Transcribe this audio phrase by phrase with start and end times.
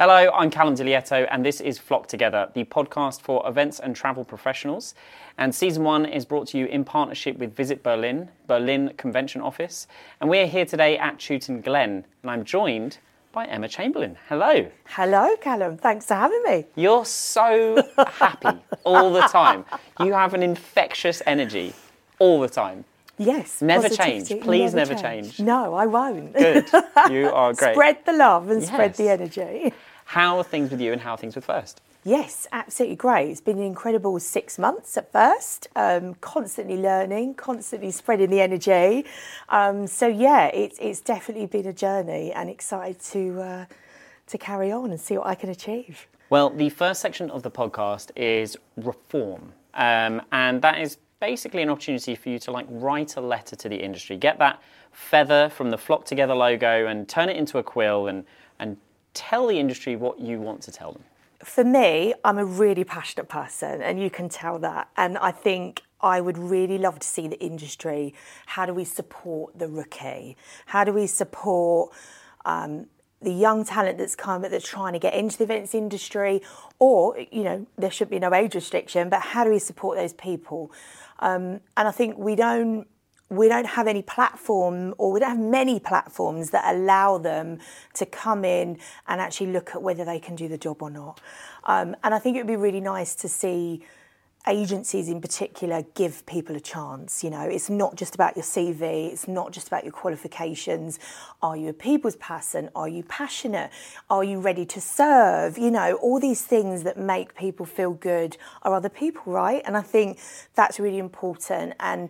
[0.00, 4.24] Hello, I'm Callum Dilietto, and this is Flock Together, the podcast for events and travel
[4.24, 4.94] professionals.
[5.36, 9.86] And season one is brought to you in partnership with Visit Berlin, Berlin Convention Office.
[10.22, 12.96] And we're here today at Chewton Glen, and I'm joined
[13.32, 14.16] by Emma Chamberlain.
[14.26, 14.70] Hello.
[14.86, 15.76] Hello, Callum.
[15.76, 16.64] Thanks for having me.
[16.76, 19.66] You're so happy all the time.
[20.02, 21.74] You have an infectious energy
[22.18, 22.86] all the time.
[23.18, 23.60] Yes.
[23.60, 24.30] Never change.
[24.40, 25.40] Please never change.
[25.40, 26.32] No, I won't.
[26.32, 26.64] Good.
[27.10, 27.74] You are great.
[27.74, 29.74] spread the love and spread the energy.
[30.10, 31.82] How are things with you and how are things with First?
[32.02, 33.30] Yes, absolutely great.
[33.30, 39.06] It's been an incredible six months at first, um, constantly learning, constantly spreading the energy.
[39.50, 43.64] Um, so yeah, it's it's definitely been a journey, and excited to uh,
[44.26, 46.08] to carry on and see what I can achieve.
[46.28, 49.52] Well, the first section of the podcast is reform.
[49.74, 53.68] Um, and that is basically an opportunity for you to like write a letter to
[53.68, 57.62] the industry, get that feather from the Flock Together logo and turn it into a
[57.62, 58.24] quill and,
[58.58, 58.76] and
[59.14, 61.04] tell the industry what you want to tell them.
[61.42, 64.88] for me, I'm a really passionate person, and you can tell that.
[64.96, 68.14] And I think I would really love to see the industry.
[68.46, 70.36] How do we support the rookie?
[70.66, 71.92] How do we support
[72.44, 72.86] um,
[73.22, 76.42] the young talent that's come that's trying to get into the events industry?
[76.78, 80.12] Or, you know, there should be no age restriction, but how do we support those
[80.14, 80.72] people?
[81.20, 82.86] Um, and I think we don't
[83.30, 87.58] we don't have any platform or we don't have many platforms that allow them
[87.94, 91.20] to come in and actually look at whether they can do the job or not.
[91.64, 93.84] Um, and I think it would be really nice to see
[94.48, 97.22] agencies in particular give people a chance.
[97.22, 100.98] You know, it's not just about your CV, it's not just about your qualifications.
[101.42, 102.70] Are you a people's person?
[102.74, 103.70] Are you passionate?
[104.08, 105.58] Are you ready to serve?
[105.58, 109.62] You know, all these things that make people feel good are other people, right?
[109.64, 110.18] And I think
[110.54, 111.74] that's really important.
[111.78, 112.08] And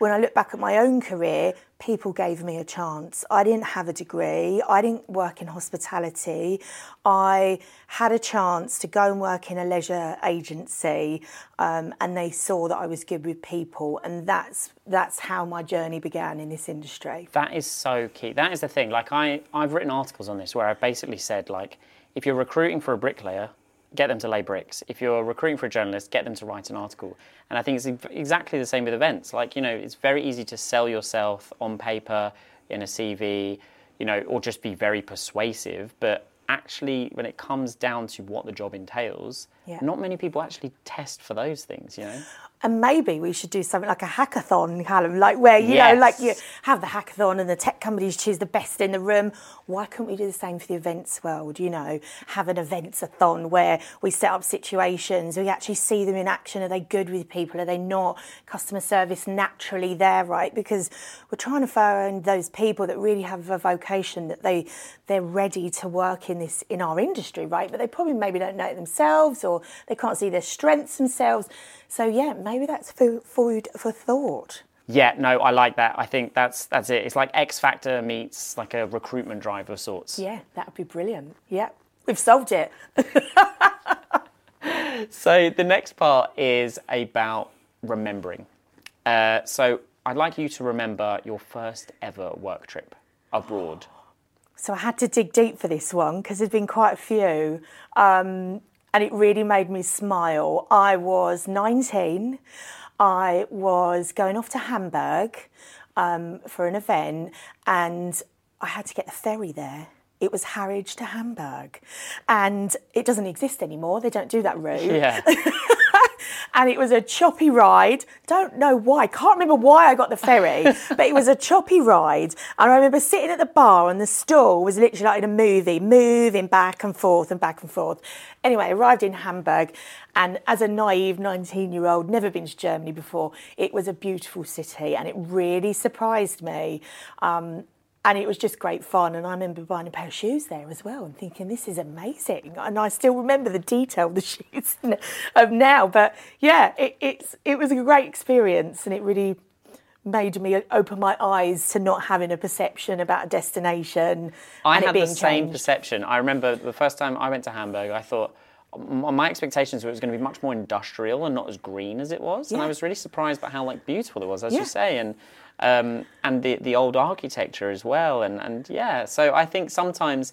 [0.00, 3.22] when I look back at my own career, people gave me a chance.
[3.30, 6.62] I didn't have a degree, I didn't work in hospitality.
[7.04, 11.20] I had a chance to go and work in a leisure agency,
[11.58, 15.62] um, and they saw that I was good with people, and that's that's how my
[15.62, 17.28] journey began in this industry.
[17.32, 18.32] That is so key.
[18.32, 18.88] That is the thing.
[18.88, 21.76] Like I, I've written articles on this where I've basically said like,
[22.14, 23.50] if you're recruiting for a bricklayer,
[23.94, 24.82] get them to lay bricks.
[24.88, 27.16] If you're recruiting for a journalist, get them to write an article.
[27.48, 29.32] And I think it's exactly the same with events.
[29.32, 32.32] Like you know, it's very easy to sell yourself on paper
[32.68, 33.58] in a CV,
[33.98, 36.26] you know, or just be very persuasive, but.
[36.48, 39.78] Actually, when it comes down to what the job entails, Yeah.
[39.82, 42.22] not many people actually test for those things, you know?
[42.62, 46.20] And maybe we should do something like a hackathon, Callum, like where you know, like
[46.20, 49.32] you have the hackathon and the tech companies choose the best in the room.
[49.64, 51.58] Why couldn't we do the same for the events world?
[51.58, 56.28] You know, have an events-a-thon where we set up situations, we actually see them in
[56.28, 56.60] action.
[56.60, 57.62] Are they good with people?
[57.62, 58.18] Are they not?
[58.44, 60.54] Customer service naturally there, right?
[60.54, 60.90] Because
[61.30, 64.66] we're trying to find those people that really have a vocation that they
[65.06, 67.70] they're ready to work in this in our industry, right?
[67.70, 71.48] But they probably maybe don't know it themselves or they can't see their strengths themselves.
[71.88, 74.62] So yeah, maybe that's food, food for thought.
[74.86, 75.94] Yeah, no, I like that.
[75.98, 77.04] I think that's that's it.
[77.06, 80.18] It's like X Factor meets like a recruitment drive of sorts.
[80.18, 81.36] Yeah, that would be brilliant.
[81.48, 81.68] Yeah,
[82.06, 82.72] we've solved it.
[85.08, 87.50] So the next part is about
[87.82, 88.46] remembering.
[89.06, 92.94] Uh, so I'd like you to remember your first ever work trip
[93.32, 93.86] abroad.
[94.56, 97.62] So I had to dig deep for this one because there's been quite a few.
[97.96, 98.60] Um,
[98.92, 100.66] and it really made me smile.
[100.70, 102.38] I was 19.
[102.98, 105.38] I was going off to Hamburg
[105.96, 107.32] um, for an event,
[107.66, 108.20] and
[108.60, 109.88] I had to get the ferry there.
[110.20, 111.80] It was Harwich to Hamburg,
[112.28, 114.00] and it doesn't exist anymore.
[114.00, 114.82] They don't do that route.
[114.82, 115.22] Yeah.
[116.54, 118.04] and it was a choppy ride.
[118.26, 119.06] Don't know why.
[119.06, 122.34] Can't remember why I got the ferry, but it was a choppy ride.
[122.58, 125.28] And I remember sitting at the bar, and the stall was literally like in a
[125.28, 128.00] movie, moving back and forth and back and forth.
[128.42, 129.74] Anyway, I arrived in Hamburg,
[130.14, 133.92] and as a naive 19 year old, never been to Germany before, it was a
[133.92, 136.80] beautiful city, and it really surprised me.
[137.20, 137.64] Um,
[138.04, 139.14] and it was just great fun.
[139.14, 141.76] And I remember buying a pair of shoes there as well and thinking, this is
[141.78, 142.54] amazing.
[142.56, 144.20] And I still remember the detail of the
[144.54, 144.76] shoes
[145.36, 145.86] of now.
[145.86, 149.36] But yeah, it, it's, it was a great experience and it really
[150.02, 154.32] made me open my eyes to not having a perception about a destination.
[154.64, 155.52] I and it had the same changed.
[155.52, 156.04] perception.
[156.04, 158.34] I remember the first time I went to Hamburg, I thought
[158.78, 162.00] my expectations were it was going to be much more industrial and not as green
[162.00, 162.52] as it was.
[162.52, 164.60] And I was really surprised by how like beautiful it was, as Yeah.
[164.60, 165.16] you say, and
[165.60, 168.22] um, and the the old architecture as well.
[168.22, 170.32] And and yeah, so I think sometimes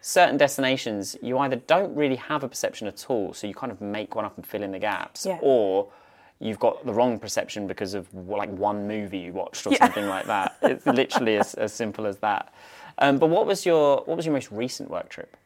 [0.00, 3.80] certain destinations you either don't really have a perception at all, so you kind of
[3.80, 5.38] make one up and fill in the gaps, Yeah.
[5.40, 5.88] or
[6.40, 9.78] you've got the wrong perception because of like one movie you watched or Yeah.
[9.78, 10.56] something like that.
[10.62, 12.52] It's literally as, as simple as that.
[12.98, 15.36] Um, but what was your what was your most recent work trip?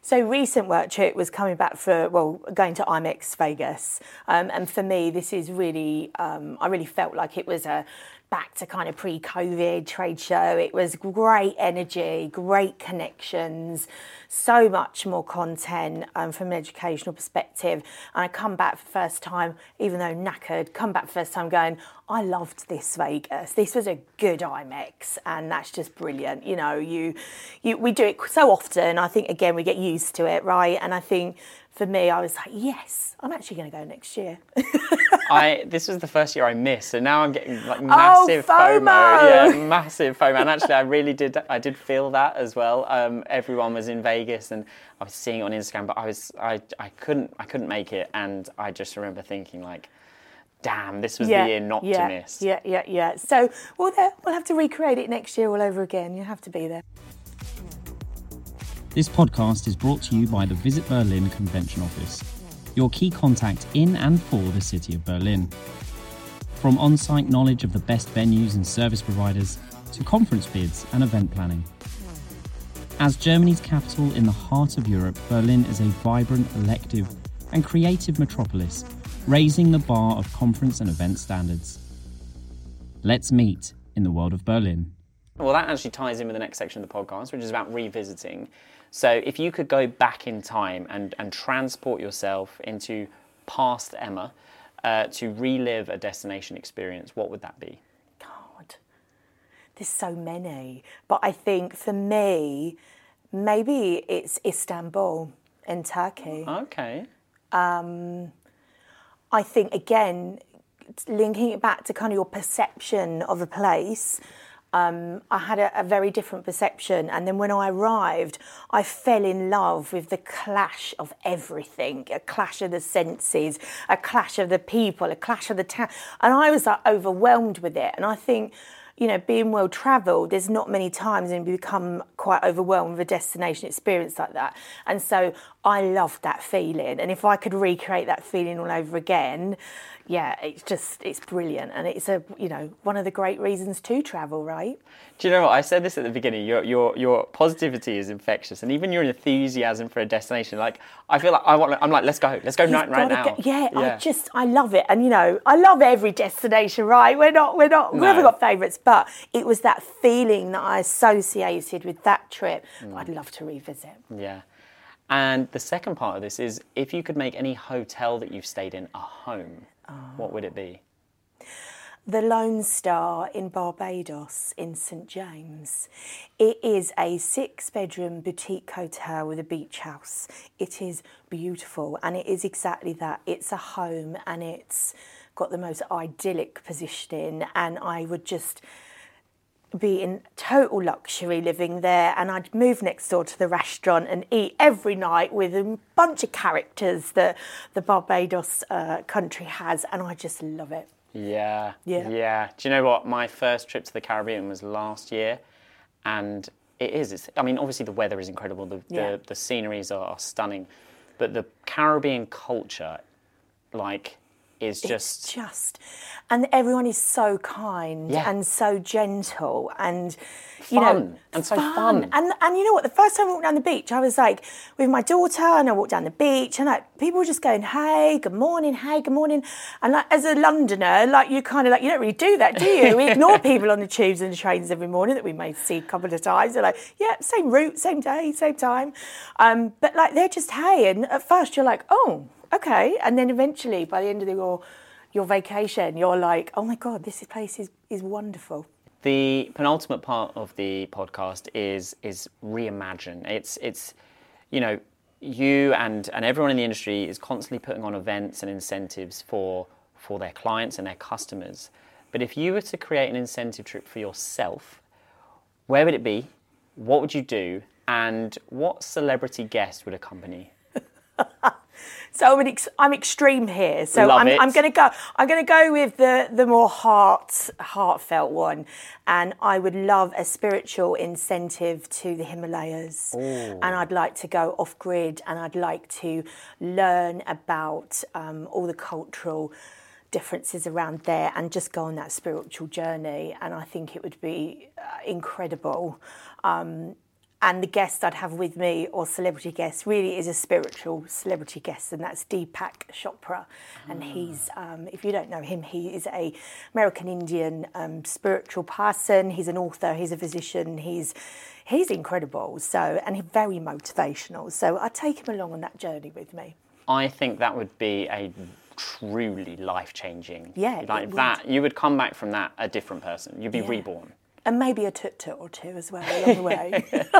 [0.00, 4.70] So recent work trip was coming back for well, going to IMEX Vegas, um, and
[4.70, 7.84] for me, this is really um, I really felt like it was a
[8.30, 10.56] back to kind of pre-COVID trade show.
[10.56, 13.88] It was great energy, great connections,
[14.28, 17.82] so much more content um, from an educational perspective.
[18.14, 21.48] And I come back for the first time, even though knackered, come back first time
[21.48, 21.78] going,
[22.08, 23.52] I loved this Vegas.
[23.52, 26.46] This was a good IMEX, and that's just brilliant.
[26.46, 27.14] You know, you,
[27.62, 28.98] you we do it so often.
[28.98, 30.78] I think again we get used to it, right?
[30.80, 31.36] And I think
[31.78, 34.38] for me, I was like, yes, I'm actually going to go next year.
[35.30, 38.52] I this was the first year I missed, and now I'm getting like massive oh,
[38.52, 38.80] FOMO.
[38.80, 39.52] FOMO.
[39.52, 40.40] Yeah, massive FOMO.
[40.40, 41.36] And actually, I really did.
[41.48, 42.84] I did feel that as well.
[42.88, 44.64] Um, everyone was in Vegas, and
[45.00, 47.92] I was seeing it on Instagram, but I was I, I couldn't I couldn't make
[47.92, 49.88] it, and I just remember thinking like.
[50.60, 52.42] Damn, this was yeah, the year not yeah, to miss.
[52.42, 53.14] Yeah, yeah, yeah.
[53.14, 53.48] So
[53.78, 53.92] we'll,
[54.24, 56.16] we'll have to recreate it next year all over again.
[56.16, 56.82] You have to be there.
[58.98, 62.20] This podcast is brought to you by the Visit Berlin Convention Office,
[62.74, 65.48] your key contact in and for the city of Berlin.
[66.56, 69.56] From on site knowledge of the best venues and service providers
[69.92, 71.62] to conference bids and event planning.
[72.98, 77.08] As Germany's capital in the heart of Europe, Berlin is a vibrant, elective,
[77.52, 78.84] and creative metropolis,
[79.28, 81.78] raising the bar of conference and event standards.
[83.04, 84.92] Let's meet in the world of Berlin.
[85.38, 87.72] Well, that actually ties in with the next section of the podcast, which is about
[87.72, 88.48] revisiting.
[88.90, 93.06] So, if you could go back in time and, and transport yourself into
[93.46, 94.32] past Emma
[94.82, 97.80] uh, to relive a destination experience, what would that be?
[98.18, 98.76] God,
[99.76, 100.82] there's so many.
[101.06, 102.76] But I think for me,
[103.32, 105.32] maybe it's Istanbul
[105.68, 106.44] in Turkey.
[106.48, 107.06] Okay.
[109.30, 110.38] I think again,
[111.06, 114.20] linking it back to kind of your perception of a place.
[114.72, 118.38] Um, I had a, a very different perception, and then when I arrived,
[118.70, 123.96] I fell in love with the clash of everything a clash of the senses, a
[123.96, 125.88] clash of the people, a clash of the town.
[126.20, 127.94] And I was like overwhelmed with it.
[127.96, 128.52] And I think,
[128.96, 133.00] you know, being well travelled, there's not many times and you become quite overwhelmed with
[133.00, 134.54] a destination experience like that.
[134.86, 135.32] And so
[135.64, 137.00] I loved that feeling.
[137.00, 139.56] And if I could recreate that feeling all over again,
[140.08, 143.78] yeah, it's just it's brilliant, and it's a you know one of the great reasons
[143.82, 144.78] to travel, right?
[145.18, 146.46] Do you know what I said this at the beginning?
[146.46, 150.58] Your your your positivity is infectious, and even your enthusiasm for a destination.
[150.58, 151.76] Like I feel like I want.
[151.82, 153.24] I'm like, let's go, let's go You've right, right now.
[153.24, 156.86] get- yeah, I just I love it, and you know I love every destination.
[156.86, 157.18] Right?
[157.18, 160.78] We're not we're not we haven't got favourites, but it was that feeling that I
[160.78, 162.64] associated with that trip.
[162.80, 162.94] Mm.
[162.94, 163.96] I'd love to revisit.
[164.14, 164.42] Yeah.
[165.10, 168.46] And the second part of this is if you could make any hotel that you've
[168.46, 169.66] stayed in a home,
[170.16, 170.80] what would it be?
[172.06, 175.90] The Lone Star in Barbados in St James.
[176.38, 180.26] It is a six bedroom boutique hotel with a beach house.
[180.58, 183.20] It is beautiful and it is exactly that.
[183.26, 184.94] It's a home and it's
[185.34, 188.62] got the most idyllic positioning and I would just
[189.76, 194.24] be in total luxury living there and I'd move next door to the restaurant and
[194.30, 197.36] eat every night with a bunch of characters that
[197.74, 200.88] the Barbados uh, country has and I just love it.
[201.12, 201.72] Yeah.
[201.84, 202.08] Yeah.
[202.08, 202.48] Yeah.
[202.56, 203.06] Do you know what?
[203.06, 205.38] My first trip to the Caribbean was last year,
[206.04, 206.48] and
[206.78, 207.12] it is.
[207.12, 208.66] It's, I mean, obviously the weather is incredible.
[208.66, 209.12] The Yeah.
[209.12, 210.66] the, the sceneries are, are stunning,
[211.16, 212.98] but the Caribbean culture,
[213.72, 214.18] like,
[214.60, 215.78] is just it's just
[216.30, 218.28] and everyone is so kind Yeah.
[218.28, 220.14] and so gentle and
[220.68, 222.08] you know and so fun.
[222.12, 222.82] and and you know what?
[222.82, 224.44] The first time I walked down the beach I was like
[224.76, 227.62] with my daughter and I walked down the beach and like people were just going
[227.62, 229.42] hey good morning hey good morning.
[229.80, 232.58] And like as a Londoner like you kind of like you don't really do that
[232.58, 232.96] do you?
[232.96, 235.76] We ignore people on the tubes and the trains every morning that we may see
[235.78, 236.54] a couple of times.
[236.54, 238.92] They're like yeah same route same day same time.
[239.38, 243.30] Um, but like they're just hey and at first you're like oh okay and then
[243.30, 244.60] eventually by the end of your
[245.12, 248.66] your vacation you're like oh my god this place is is wonderful
[249.02, 253.26] The penultimate part of the podcast is is reimagine.
[253.28, 253.94] It's it's
[254.50, 254.80] you know
[255.20, 259.68] you and and everyone in the industry is constantly putting on events and incentives for
[259.94, 261.70] for their clients and their customers.
[262.10, 264.82] But if you were to create an incentive trip for yourself,
[265.68, 266.26] where would it be?
[266.74, 267.62] What would you do?
[267.86, 270.52] And what celebrity guest would accompany?
[272.12, 273.86] So I'm, ex- I'm extreme here.
[273.86, 274.40] So Love I'm.
[274.40, 274.90] I'm going to go.
[275.16, 278.66] I'm going to go with the the more heart heartfelt one,
[279.06, 284.54] and I would love a spiritual incentive to the Himalayas, and I'd like to go
[284.58, 286.24] off grid, and I'd like to
[286.60, 289.52] learn about um, all the cultural
[290.10, 293.36] differences around there, and just go on that spiritual journey.
[293.40, 296.00] And I think it would be uh, incredible.
[296.44, 296.96] Um,
[297.40, 301.60] and the guest I'd have with me or celebrity guest really is a spiritual celebrity
[301.60, 303.46] guest, and that's Deepak Chopra.
[303.88, 306.32] And he's, um, if you don't know him, he is a
[306.74, 309.30] American Indian um, spiritual person.
[309.30, 309.94] He's an author.
[309.94, 310.78] He's a physician.
[310.78, 311.14] He's
[311.64, 312.58] he's incredible.
[312.58, 314.50] So and he's very motivational.
[314.50, 316.56] So I take him along on that journey with me.
[316.88, 318.32] I think that would be a
[318.76, 320.52] truly life changing.
[320.56, 321.48] Yeah, like that.
[321.48, 323.40] You would come back from that a different person.
[323.40, 323.68] You'd be Yeah.
[323.68, 324.12] reborn.
[324.44, 326.84] And maybe a tut tut or two as well along the way.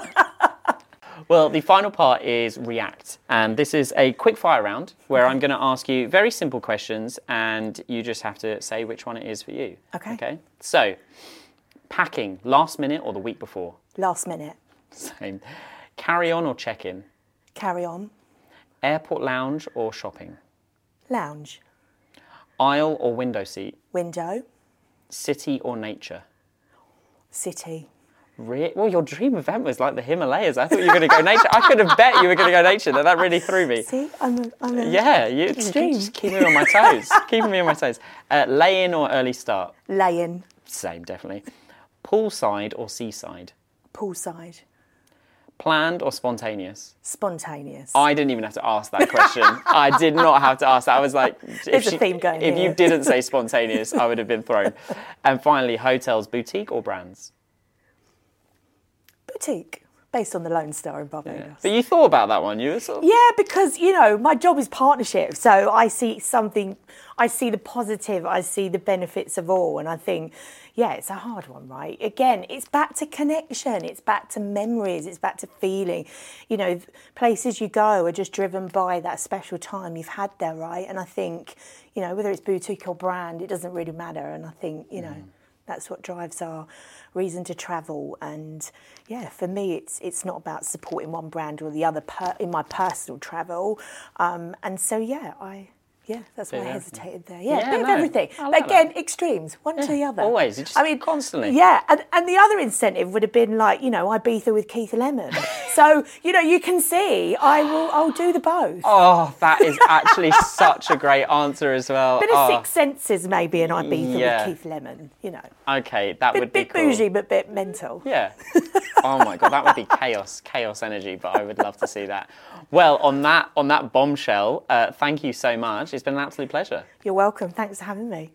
[1.27, 3.19] Well, the final part is react.
[3.29, 6.61] And this is a quick fire round where I'm going to ask you very simple
[6.61, 9.77] questions and you just have to say which one it is for you.
[9.97, 10.15] Okay.
[10.15, 10.39] Okay.
[10.61, 10.95] So,
[11.89, 13.75] packing last minute or the week before?
[13.97, 14.55] Last minute,
[14.93, 15.41] Same.
[15.97, 17.03] Carry on or check in?
[17.55, 18.11] carry on.
[18.85, 20.37] Airport lounge or shopping?
[21.11, 21.61] Lounge,
[22.61, 23.77] Aisle or window seat?
[23.93, 24.45] window,
[25.11, 26.23] City or nature?
[27.39, 27.87] City.
[28.37, 30.57] Re- well, your dream event was like the Himalayas.
[30.59, 31.49] I thought you were going to go nature.
[31.51, 32.93] I could have bet you were going to go nature.
[32.93, 33.83] That that really threw me.
[33.83, 35.95] See, I'm a, I'm a Yeah, you Extreme.
[35.95, 37.11] just keep me on my toes.
[37.29, 37.99] Keeping me on my toes.
[38.31, 39.75] Uh, lay in or early start?
[39.89, 41.43] lay-in, Same, definitely.
[42.05, 43.53] Poolside or seaside?
[43.93, 44.61] poolside,
[45.59, 46.95] Planned or spontaneous?
[47.03, 47.91] spontaneous.
[47.95, 49.43] I didn't even have to ask that question.
[49.67, 50.97] I did not have to ask that.
[50.97, 54.19] I was like, if, There's a theme going if you didn't say spontaneous, I would
[54.19, 54.73] have been thrown.
[55.25, 57.33] And finally, hotels, boutique or brands?
[59.27, 61.59] Boutique, based on the Lone Star in Barbados.
[61.63, 62.59] But you thought about that one.
[62.59, 66.19] You were sort of, Yeah, because you know my job is partnership, so I see
[66.19, 66.77] something.
[67.19, 68.25] I see the positive.
[68.25, 70.33] I see the benefits of all, and I think,
[70.75, 71.99] yeah, it's a hard one, right?
[72.01, 73.85] Again, it's back to connection.
[73.85, 75.07] It's back to memories.
[75.07, 76.07] It's back to feeling.
[76.49, 76.81] You know,
[77.15, 80.87] places you go are just driven by that special time you've had there, right?
[80.89, 81.57] And I think,
[81.95, 84.27] you know, whether it's boutique or brand, it doesn't really matter.
[84.27, 85.09] And I think, you know.
[85.09, 85.25] Mm.
[85.69, 86.67] That's what drives our
[87.15, 88.69] reason to travel, and
[89.07, 92.51] yeah, for me, it's it's not about supporting one brand or the other per, in
[92.51, 93.79] my personal travel,
[94.17, 95.69] um, and so yeah, I
[96.09, 97.41] yeah, that's why I hesitated there.
[97.41, 98.29] Yeah, Yeah, bit of everything.
[98.39, 98.97] But like again, that.
[98.97, 100.23] extremes, one to the other.
[100.23, 100.59] always.
[100.59, 101.51] You just constantly.
[101.51, 104.93] Yeah, and, and the other incentive would have been like you know Ibiza with Keith
[104.93, 105.31] Lemon.
[105.75, 108.81] so you know you can see I will I'll do the both.
[108.85, 112.21] oh, that is actually such a great answer as well.
[112.21, 114.49] Bit of Oh, Six Senses maybe in Ibiza Yeah.
[114.49, 115.11] with Keith Lemon.
[115.23, 116.85] You know, okay, that bit, would be a bit cool.
[116.85, 118.01] bougie but bit mental.
[118.05, 118.33] Yeah.
[119.05, 121.17] Oh my god, that would be chaos, chaos energy.
[121.17, 122.29] But I would love to see that.
[122.71, 125.95] Well, on that on that bombshell, uh, thank you so much.
[125.99, 126.85] It's been an absolute pleasure.
[127.03, 127.51] You're welcome.
[127.51, 128.31] Thanks for having me.